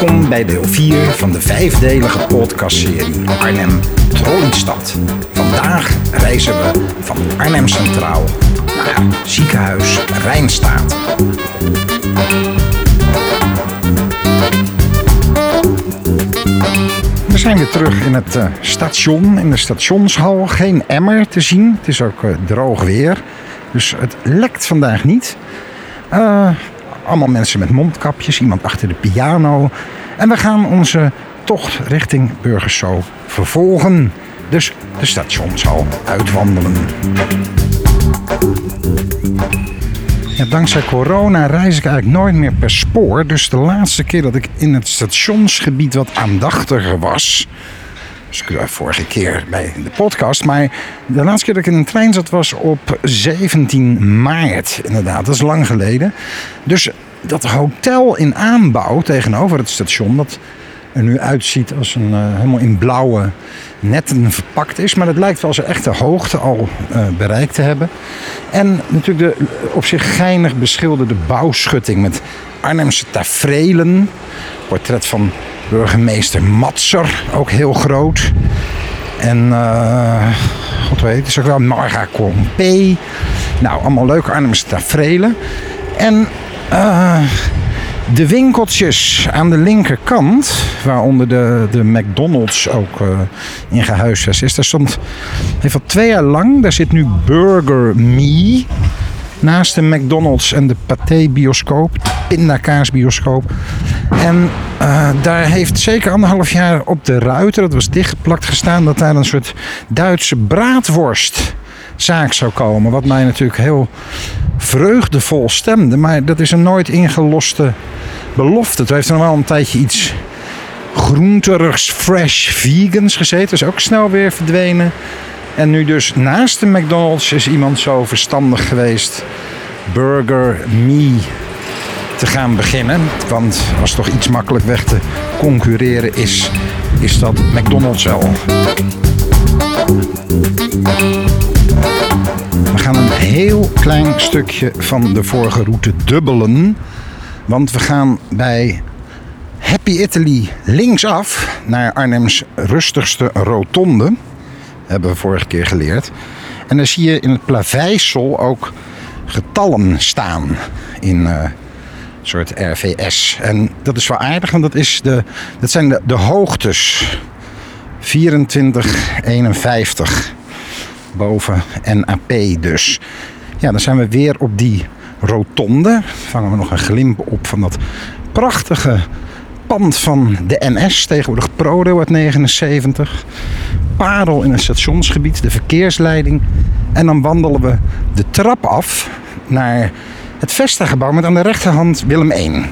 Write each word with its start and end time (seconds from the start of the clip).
Welkom 0.00 0.28
bij 0.28 0.44
deel 0.44 0.64
4 0.64 0.96
van 0.96 1.32
de 1.32 1.40
vijfdelige 1.40 2.18
podcastserie 2.26 3.28
Arnhem 3.40 3.80
Trolleystad. 4.08 4.98
Vandaag 5.32 5.96
reizen 6.12 6.52
we 6.52 6.86
van 7.00 7.16
Arnhem 7.36 7.68
Centraal 7.68 8.24
naar 8.76 9.26
ziekenhuis 9.26 9.98
Rijnstaat. 10.22 10.96
We 17.26 17.38
zijn 17.38 17.56
weer 17.56 17.70
terug 17.70 18.04
in 18.06 18.14
het 18.14 18.36
eh, 18.36 18.46
station, 18.60 19.38
in 19.38 19.50
de 19.50 19.56
stationshal. 19.56 20.46
Geen 20.46 20.82
emmer 20.86 21.28
te 21.28 21.40
zien. 21.40 21.76
Het 21.78 21.88
is 21.88 22.02
ook 22.02 22.22
eh, 22.22 22.30
droog 22.46 22.82
weer. 22.82 23.22
Dus 23.70 23.94
het 23.98 24.16
lekt 24.22 24.66
vandaag 24.66 25.04
niet. 25.04 25.36
Eh, 26.08 26.50
allemaal 27.08 27.28
mensen 27.28 27.60
met 27.60 27.70
mondkapjes, 27.70 28.40
iemand 28.40 28.62
achter 28.62 28.88
de 28.88 28.94
piano. 28.94 29.70
En 30.16 30.28
we 30.28 30.36
gaan 30.36 30.66
onze 30.66 31.12
tocht 31.44 31.78
richting 31.86 32.30
Burgerso 32.40 33.02
vervolgen. 33.26 34.12
Dus 34.48 34.72
de 35.00 35.06
stationshal 35.06 35.86
uitwandelen. 36.04 36.72
Ja, 40.36 40.44
dankzij 40.44 40.82
corona 40.82 41.46
reis 41.46 41.78
ik 41.78 41.84
eigenlijk 41.84 42.16
nooit 42.16 42.34
meer 42.34 42.52
per 42.52 42.70
spoor. 42.70 43.26
Dus 43.26 43.48
de 43.48 43.56
laatste 43.56 44.04
keer 44.04 44.22
dat 44.22 44.34
ik 44.34 44.48
in 44.56 44.74
het 44.74 44.88
stationsgebied 44.88 45.94
wat 45.94 46.14
aandachtiger 46.14 46.98
was. 46.98 47.48
Dus 48.28 48.42
ik 48.42 48.68
vorige 48.68 49.06
keer 49.06 49.44
bij 49.50 49.72
de 49.84 49.90
podcast. 49.96 50.44
Maar 50.44 50.70
de 51.06 51.24
laatste 51.24 51.44
keer 51.44 51.54
dat 51.54 51.66
ik 51.66 51.72
in 51.72 51.78
een 51.78 51.84
trein 51.84 52.12
zat 52.12 52.30
was 52.30 52.52
op 52.52 52.98
17 53.02 54.22
maart. 54.22 54.80
Inderdaad, 54.84 55.24
dat 55.24 55.34
is 55.34 55.40
lang 55.40 55.66
geleden. 55.66 56.12
Dus 56.64 56.90
dat 57.20 57.44
hotel 57.44 58.16
in 58.16 58.34
aanbouw 58.34 59.00
tegenover 59.00 59.58
het 59.58 59.68
station. 59.68 60.16
Dat 60.16 60.38
er 60.92 61.02
nu 61.02 61.20
uitziet 61.20 61.72
als 61.78 61.94
een 61.94 62.10
uh, 62.10 62.18
helemaal 62.34 62.58
in 62.58 62.78
blauwe 62.78 63.30
netten 63.80 64.32
verpakt 64.32 64.78
is. 64.78 64.94
Maar 64.94 65.06
het 65.06 65.18
lijkt 65.18 65.40
wel 65.40 65.54
zijn 65.54 65.66
echte 65.66 65.90
hoogte 65.90 66.36
al 66.38 66.68
uh, 66.92 67.08
bereikt 67.18 67.54
te 67.54 67.62
hebben. 67.62 67.88
En 68.50 68.80
natuurlijk 68.88 69.38
de 69.38 69.46
op 69.72 69.84
zich 69.84 70.16
geinig 70.16 70.56
beschilderde 70.56 71.14
bouwschutting 71.26 72.02
met 72.02 72.22
Arnhemse 72.60 73.04
tafereelen. 73.10 74.10
Portret 74.68 75.06
van 75.06 75.30
burgemeester 75.68 76.42
Matser, 76.42 77.24
ook 77.34 77.50
heel 77.50 77.72
groot. 77.72 78.32
En 79.18 79.48
uh, 79.48 80.36
god 80.88 81.00
weet, 81.00 81.26
is 81.26 81.38
ook 81.38 81.46
wel 81.46 81.58
Marga 81.58 82.06
Compé. 82.12 82.96
Nou, 83.58 83.80
allemaal 83.80 84.06
leuke 84.06 84.32
Arnhemse 84.32 84.66
tafereelen. 84.66 85.36
En 85.96 86.28
uh, 86.72 87.18
de 88.14 88.26
winkeltjes 88.26 89.28
aan 89.32 89.50
de 89.50 89.56
linkerkant, 89.58 90.64
waaronder 90.84 91.28
de, 91.28 91.68
de 91.70 91.84
McDonald's 91.84 92.68
ook 92.68 93.00
uh, 93.00 93.08
in 93.68 93.84
gehuisvest 93.84 94.42
is. 94.42 94.54
Daar 94.54 94.64
stond, 94.64 94.98
heeft 95.60 95.74
al 95.74 95.80
twee 95.86 96.08
jaar 96.08 96.22
lang, 96.22 96.62
daar 96.62 96.72
zit 96.72 96.92
nu 96.92 97.06
Burger 97.24 97.96
Me 97.96 98.64
naast 99.40 99.74
de 99.74 99.82
McDonald's 99.82 100.52
en 100.52 100.66
de 100.66 100.76
Pathé 100.86 101.28
bioscoop, 101.28 102.04
de 102.04 102.10
pindakaasbioscoop. 102.28 103.52
En 104.10 104.50
uh, 104.82 105.10
daar 105.22 105.44
heeft 105.44 105.78
zeker 105.78 106.12
anderhalf 106.12 106.50
jaar 106.50 106.82
op 106.84 107.04
de 107.04 107.18
ruiter, 107.18 107.62
dat 107.62 107.72
was 107.72 107.90
dichtgeplakt 107.90 108.44
gestaan, 108.44 108.84
dat 108.84 108.98
daar 108.98 109.16
een 109.16 109.24
soort 109.24 109.54
Duitse 109.88 110.36
braadworstzaak 111.98 112.32
zou 112.32 112.50
komen. 112.52 112.90
Wat 112.90 113.04
mij 113.04 113.24
natuurlijk 113.24 113.58
heel 113.58 113.88
vreugdevol 114.56 115.48
stemde, 115.48 115.96
maar 115.96 116.24
dat 116.24 116.40
is 116.40 116.50
een 116.50 116.62
nooit 116.62 116.88
ingeloste 116.88 117.72
belofte. 118.34 118.82
Het 118.82 118.90
heeft 118.90 119.08
nog 119.08 119.18
wel 119.18 119.34
een 119.34 119.44
tijdje 119.44 119.78
iets 119.78 120.14
groenterigs, 120.94 121.90
fresh, 121.90 122.48
vegans 122.48 123.16
gezeten. 123.16 123.52
Is 123.52 123.62
ook 123.62 123.80
snel 123.80 124.10
weer 124.10 124.32
verdwenen. 124.32 124.92
En 125.54 125.70
nu 125.70 125.84
dus 125.84 126.14
naast 126.14 126.60
de 126.60 126.66
McDonald's 126.66 127.32
is 127.32 127.48
iemand 127.48 127.78
zo 127.78 128.04
verstandig 128.04 128.68
geweest 128.68 129.24
Burger 129.92 130.64
Me 130.86 131.18
te 132.16 132.26
gaan 132.26 132.56
beginnen. 132.56 133.00
Want 133.28 133.60
als 133.80 133.94
toch 133.94 134.08
iets 134.08 134.28
makkelijk 134.28 134.64
weg 134.64 134.84
te 134.84 134.96
concurreren 135.38 136.16
is, 136.16 136.50
is 137.00 137.18
dat 137.18 137.38
McDonald's 137.54 138.04
wel. 138.04 138.22
We 142.72 142.78
gaan 142.78 142.96
een 142.96 143.10
heel 143.10 143.70
klein 143.74 144.20
stukje 144.20 144.72
van 144.76 145.14
de 145.14 145.22
vorige 145.22 145.62
route 145.62 145.92
dubbelen. 146.04 146.76
Want 147.44 147.70
we 147.70 147.78
gaan 147.78 148.18
bij 148.30 148.82
Happy 149.58 149.90
Italy 149.90 150.50
linksaf 150.64 151.60
naar 151.66 151.92
Arnhems 151.92 152.44
rustigste 152.54 153.30
rotonde. 153.32 154.12
Hebben 154.86 155.10
we 155.10 155.16
vorige 155.16 155.46
keer 155.46 155.66
geleerd. 155.66 156.10
En 156.66 156.76
dan 156.76 156.86
zie 156.86 157.10
je 157.10 157.20
in 157.20 157.30
het 157.30 157.44
plaveisel 157.44 158.40
ook 158.40 158.72
getallen 159.24 160.00
staan 160.00 160.56
in 161.00 161.20
uh, 161.20 161.44
soort 162.22 162.52
RVS. 162.54 163.38
En 163.42 163.70
dat 163.82 163.96
is 163.96 164.06
wel 164.06 164.18
aardig, 164.18 164.50
want 164.50 164.62
dat, 164.62 164.74
is 164.74 165.00
de, 165.02 165.24
dat 165.60 165.70
zijn 165.70 165.88
de, 165.88 166.00
de 166.04 166.14
hoogtes. 166.14 167.06
24, 168.00 169.20
51 169.24 170.36
boven 171.18 171.62
NAP 171.92 172.32
dus. 172.60 173.00
Ja, 173.58 173.70
dan 173.70 173.80
zijn 173.80 173.96
we 173.96 174.08
weer 174.08 174.36
op 174.38 174.58
die 174.58 174.86
rotonde. 175.20 176.00
Vangen 176.04 176.50
we 176.50 176.56
nog 176.56 176.70
een 176.70 176.78
glimp 176.78 177.20
op 177.24 177.46
van 177.46 177.60
dat 177.60 177.76
prachtige 178.32 178.98
pand 179.66 179.98
van 179.98 180.36
de 180.46 180.56
NS, 180.58 181.06
tegenwoordig 181.06 181.48
ProRail 181.56 181.98
uit 181.98 182.10
79. 182.10 183.24
Parel 183.96 184.42
in 184.42 184.52
het 184.52 184.60
stationsgebied, 184.60 185.42
de 185.42 185.50
verkeersleiding. 185.50 186.42
En 186.92 187.06
dan 187.06 187.20
wandelen 187.20 187.60
we 187.60 187.76
de 188.14 188.24
trap 188.30 188.66
af 188.66 189.10
naar 189.46 189.90
het 190.38 190.52
Vesta-gebouw 190.52 191.12
met 191.12 191.24
aan 191.24 191.34
de 191.34 191.40
rechterhand 191.40 192.04
Willem 192.06 192.30
1. 192.30 192.64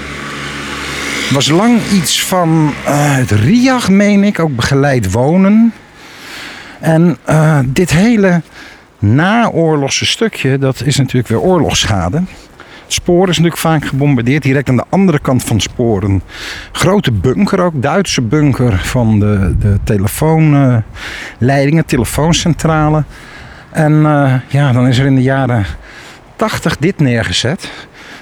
Was 1.32 1.50
lang 1.50 1.80
iets 1.92 2.24
van 2.24 2.74
uh, 2.88 3.16
het 3.16 3.32
RIAG, 3.32 3.90
meen 3.90 4.24
ik, 4.24 4.40
ook 4.40 4.56
begeleid 4.56 5.12
wonen. 5.12 5.74
En 6.80 7.18
uh, 7.30 7.60
dit 7.66 7.92
hele 7.92 8.42
naoorlogse 9.00 10.06
stukje, 10.06 10.58
dat 10.58 10.82
is 10.82 10.98
natuurlijk 10.98 11.28
weer 11.28 11.40
oorlogsschade. 11.40 12.24
Spoor 12.88 13.30
is 13.30 13.38
natuurlijk 13.38 13.62
vaak 13.62 13.86
gebombardeerd. 13.86 14.44
Direct 14.44 14.70
aan 14.70 14.76
de 14.76 14.86
andere 14.90 15.20
kant 15.20 15.44
van 15.44 15.62
een 15.78 16.22
grote 16.72 17.12
bunker 17.12 17.60
ook. 17.60 17.82
Duitse 17.82 18.22
bunker 18.22 18.78
van 18.78 19.20
de, 19.20 19.56
de 19.60 19.78
telefoonleidingen, 19.84 21.86
telefooncentrale. 21.86 23.04
En 23.72 23.92
uh, 23.92 24.34
ja, 24.48 24.72
dan 24.72 24.88
is 24.88 24.98
er 24.98 25.06
in 25.06 25.16
de 25.16 25.22
jaren 25.22 25.66
80 26.36 26.78
dit 26.78 27.00
neergezet. 27.00 27.72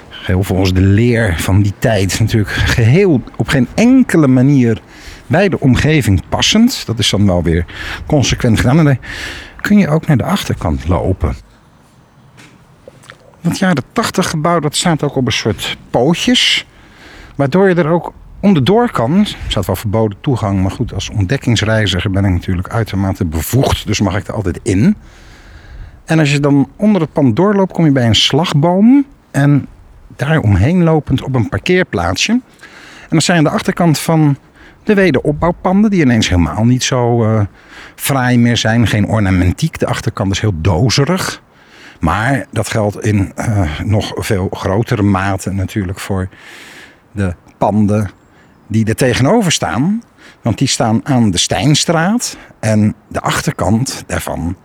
Heel 0.08 0.42
volgens 0.42 0.72
de 0.72 0.80
leer 0.80 1.34
van 1.38 1.62
die 1.62 1.74
tijd 1.78 2.20
natuurlijk 2.20 2.50
geheel 2.50 3.22
op 3.36 3.48
geen 3.48 3.68
enkele 3.74 4.26
manier 4.26 4.80
bij 5.26 5.48
de 5.48 5.60
omgeving 5.60 6.22
passend. 6.28 6.86
Dat 6.86 6.98
is 6.98 7.10
dan 7.10 7.26
wel 7.26 7.42
weer 7.42 7.64
consequent 8.06 8.60
gedaan. 8.60 8.78
En 8.78 8.84
dan 8.84 8.98
kun 9.60 9.78
je 9.78 9.88
ook 9.88 10.06
naar 10.06 10.16
de 10.16 10.24
achterkant 10.24 10.88
lopen. 10.88 11.36
Dat 13.40 13.58
jaren 13.58 13.82
80 13.92 14.30
gebouw 14.30 14.60
dat 14.60 14.76
staat 14.76 15.02
ook 15.02 15.16
op 15.16 15.26
een 15.26 15.32
soort 15.32 15.76
pootjes. 15.90 16.66
Waardoor 17.34 17.68
je 17.68 17.74
er 17.74 17.88
ook 17.88 18.12
onderdoor 18.40 18.90
kan. 18.90 19.18
Er 19.18 19.36
staat 19.48 19.66
wel 19.66 19.76
verboden 19.76 20.18
toegang. 20.20 20.62
Maar 20.62 20.70
goed, 20.70 20.94
als 20.94 21.10
ontdekkingsreiziger 21.10 22.10
ben 22.10 22.24
ik 22.24 22.32
natuurlijk 22.32 22.68
uitermate 22.68 23.24
bevoegd. 23.24 23.86
Dus 23.86 24.00
mag 24.00 24.16
ik 24.16 24.26
er 24.26 24.34
altijd 24.34 24.60
in. 24.62 24.96
En 26.04 26.18
als 26.18 26.32
je 26.32 26.40
dan 26.40 26.68
onder 26.76 27.00
het 27.00 27.12
pand 27.12 27.36
doorloopt, 27.36 27.72
kom 27.72 27.84
je 27.84 27.92
bij 27.92 28.06
een 28.06 28.14
slagboom. 28.14 29.06
En 29.30 29.66
daar 30.16 30.38
omheen 30.38 30.82
lopend 30.82 31.22
op 31.22 31.34
een 31.34 31.48
parkeerplaatsje. 31.48 32.32
En 32.32 33.10
dan 33.10 33.22
zijn 33.22 33.38
aan 33.38 33.44
de 33.44 33.50
achterkant 33.50 33.98
van 33.98 34.36
de 34.84 34.94
wederopbouwpanden, 34.94 35.90
die 35.90 36.00
ineens 36.00 36.28
helemaal 36.28 36.64
niet 36.64 36.84
zo 36.84 37.24
uh, 37.24 37.40
fraai 37.94 38.38
meer 38.38 38.56
zijn. 38.56 38.86
Geen 38.86 39.06
ornamentiek. 39.06 39.78
De 39.78 39.86
achterkant 39.86 40.32
is 40.32 40.40
heel 40.40 40.60
dozerig. 40.60 41.42
Maar 42.00 42.46
dat 42.50 42.68
geldt 42.68 43.04
in 43.04 43.32
uh, 43.38 43.80
nog 43.84 44.12
veel 44.16 44.48
grotere 44.50 45.02
mate 45.02 45.52
natuurlijk 45.52 46.00
voor 46.00 46.28
de 47.12 47.34
panden 47.58 48.10
die 48.66 48.84
er 48.86 48.94
tegenover 48.94 49.52
staan. 49.52 50.02
Want 50.42 50.58
die 50.58 50.68
staan 50.68 51.00
aan 51.06 51.30
de 51.30 51.38
Stijnstraat. 51.38 52.36
En 52.60 52.94
de 53.08 53.20
achterkant 53.20 54.04
daarvan, 54.06 54.56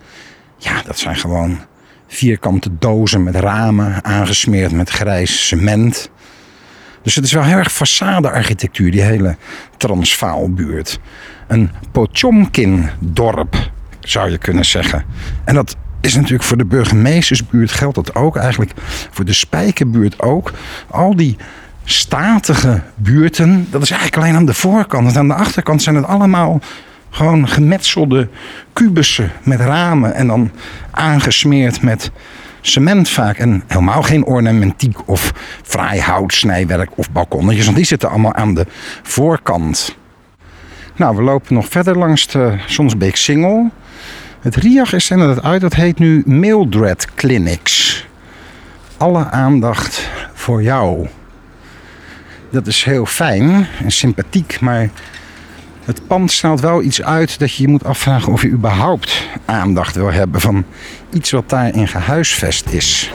ja, 0.57 0.81
dat 0.81 0.97
zijn 0.97 1.15
gewoon 1.15 1.59
vierkante 2.07 2.69
dozen 2.79 3.23
met 3.23 3.35
ramen 3.35 4.03
aangesmeerd 4.03 4.71
met 4.71 4.89
grijs 4.89 5.47
cement. 5.47 6.09
Dus 7.01 7.15
het 7.15 7.25
is 7.25 7.31
wel 7.31 7.43
heel 7.43 7.57
erg 7.57 7.71
façade-architectuur, 7.71 8.91
die 8.91 9.01
hele 9.01 9.35
Transvaalbuurt. 9.77 10.99
Een 11.47 11.71
Potjomkin-dorp, 11.91 13.71
zou 13.99 14.31
je 14.31 14.37
kunnen 14.37 14.65
zeggen. 14.65 15.03
En 15.43 15.55
dat 15.55 15.75
is 16.01 16.15
natuurlijk 16.15 16.43
voor 16.43 16.57
de 16.57 16.65
burgemeestersbuurt 16.65 17.71
geldt 17.71 17.95
dat 17.95 18.15
ook. 18.15 18.35
Eigenlijk 18.35 18.71
voor 19.11 19.25
de 19.25 19.33
Spijkerbuurt 19.33 20.21
ook. 20.21 20.51
Al 20.87 21.15
die 21.15 21.37
statige 21.83 22.81
buurten, 22.95 23.67
dat 23.69 23.81
is 23.81 23.91
eigenlijk 23.91 24.21
alleen 24.21 24.35
aan 24.35 24.45
de 24.45 24.53
voorkant. 24.53 25.11
En 25.11 25.17
aan 25.17 25.27
de 25.27 25.33
achterkant 25.33 25.81
zijn 25.81 25.95
het 25.95 26.05
allemaal 26.05 26.61
gewoon 27.09 27.47
gemetselde 27.47 28.29
kubussen 28.73 29.31
met 29.43 29.59
ramen. 29.59 30.13
En 30.13 30.27
dan 30.27 30.51
aangesmeerd 30.91 31.81
met 31.81 32.11
cement 32.61 33.09
vaak. 33.09 33.37
En 33.37 33.63
helemaal 33.67 34.01
geen 34.01 34.25
ornamentiek 34.25 35.07
of 35.07 35.33
fraai 35.63 35.99
houtsnijwerk 35.99 36.89
of 36.95 37.11
balkonnetjes. 37.11 37.65
Want 37.65 37.77
die 37.77 37.85
zitten 37.85 38.09
allemaal 38.09 38.33
aan 38.33 38.53
de 38.53 38.65
voorkant. 39.03 39.97
Nou, 40.95 41.15
we 41.15 41.21
lopen 41.21 41.53
nog 41.53 41.67
verder 41.69 41.97
langs 41.97 42.27
de 42.27 42.57
Sonsbeek 42.65 43.15
Singel. 43.15 43.71
Het 44.41 44.55
RIAG 44.55 44.93
is 44.93 45.09
het 45.09 45.43
uit. 45.43 45.61
Dat 45.61 45.73
heet 45.73 45.99
nu 45.99 46.23
Mildred 46.25 47.07
Clinics. 47.15 48.07
Alle 48.97 49.29
aandacht 49.29 50.09
voor 50.33 50.63
jou. 50.63 51.07
Dat 52.51 52.67
is 52.67 52.83
heel 52.83 53.05
fijn 53.05 53.67
en 53.83 53.91
sympathiek, 53.91 54.59
maar 54.59 54.89
het 55.85 56.07
pand 56.07 56.31
straalt 56.31 56.59
wel 56.59 56.81
iets 56.81 57.01
uit 57.01 57.39
dat 57.39 57.53
je 57.53 57.61
je 57.61 57.69
moet 57.69 57.83
afvragen 57.83 58.33
of 58.33 58.41
je 58.41 58.49
überhaupt 58.49 59.27
aandacht 59.45 59.95
wil 59.95 60.11
hebben 60.11 60.41
van 60.41 60.65
iets 61.13 61.31
wat 61.31 61.49
daarin 61.49 61.87
gehuisvest 61.87 62.69
is. 62.69 63.11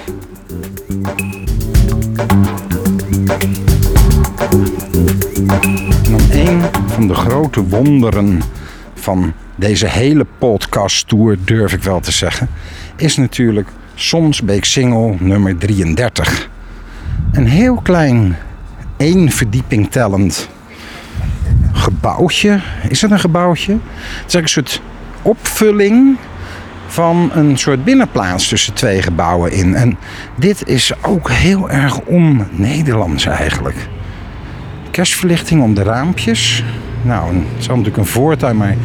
Een 6.31 6.63
van 6.87 7.09
de 7.09 7.15
grote 7.15 7.65
wonderen 7.69 8.43
van 8.95 9.33
deze 9.57 9.87
hele 9.87 10.27
podcast 10.39 11.09
tour, 11.09 11.39
durf 11.45 11.73
ik 11.73 11.83
wel 11.83 12.01
te 12.01 12.13
zeggen, 12.13 12.49
is 12.97 13.17
natuurlijk 13.17 13.69
Sonsbeek 13.95 14.65
Single 14.65 15.17
nummer 15.19 15.59
33. 15.59 16.49
Een 17.33 17.47
heel 17.47 17.75
klein, 17.83 18.37
één 18.97 19.31
verdieping 19.31 19.91
tellend 19.91 20.49
gebouwtje. 21.73 22.61
Is 22.89 23.03
het 23.03 23.11
een 23.11 23.21
gebouwtje? 23.21 23.79
Het 24.23 24.27
is 24.27 24.35
een 24.35 24.49
soort 24.49 24.81
opvulling 25.23 26.17
van 26.95 27.31
een 27.33 27.59
soort 27.59 27.85
binnenplaats 27.85 28.49
tussen 28.49 28.75
twee 28.75 29.03
gebouwen 29.03 29.53
in. 29.53 29.75
En 29.75 29.97
dit 30.37 30.69
is 30.69 30.93
ook 31.03 31.31
heel 31.31 31.71
erg 31.71 32.01
on-Nederlands 32.01 33.27
eigenlijk. 33.27 33.89
Kerstverlichting 34.91 35.63
om 35.63 35.75
de 35.75 35.83
raampjes. 35.83 36.65
Nou, 37.03 37.35
het 37.35 37.45
is 37.59 37.67
natuurlijk 37.67 37.97
een 37.97 38.07
voortuin, 38.07 38.57
maar 38.57 38.77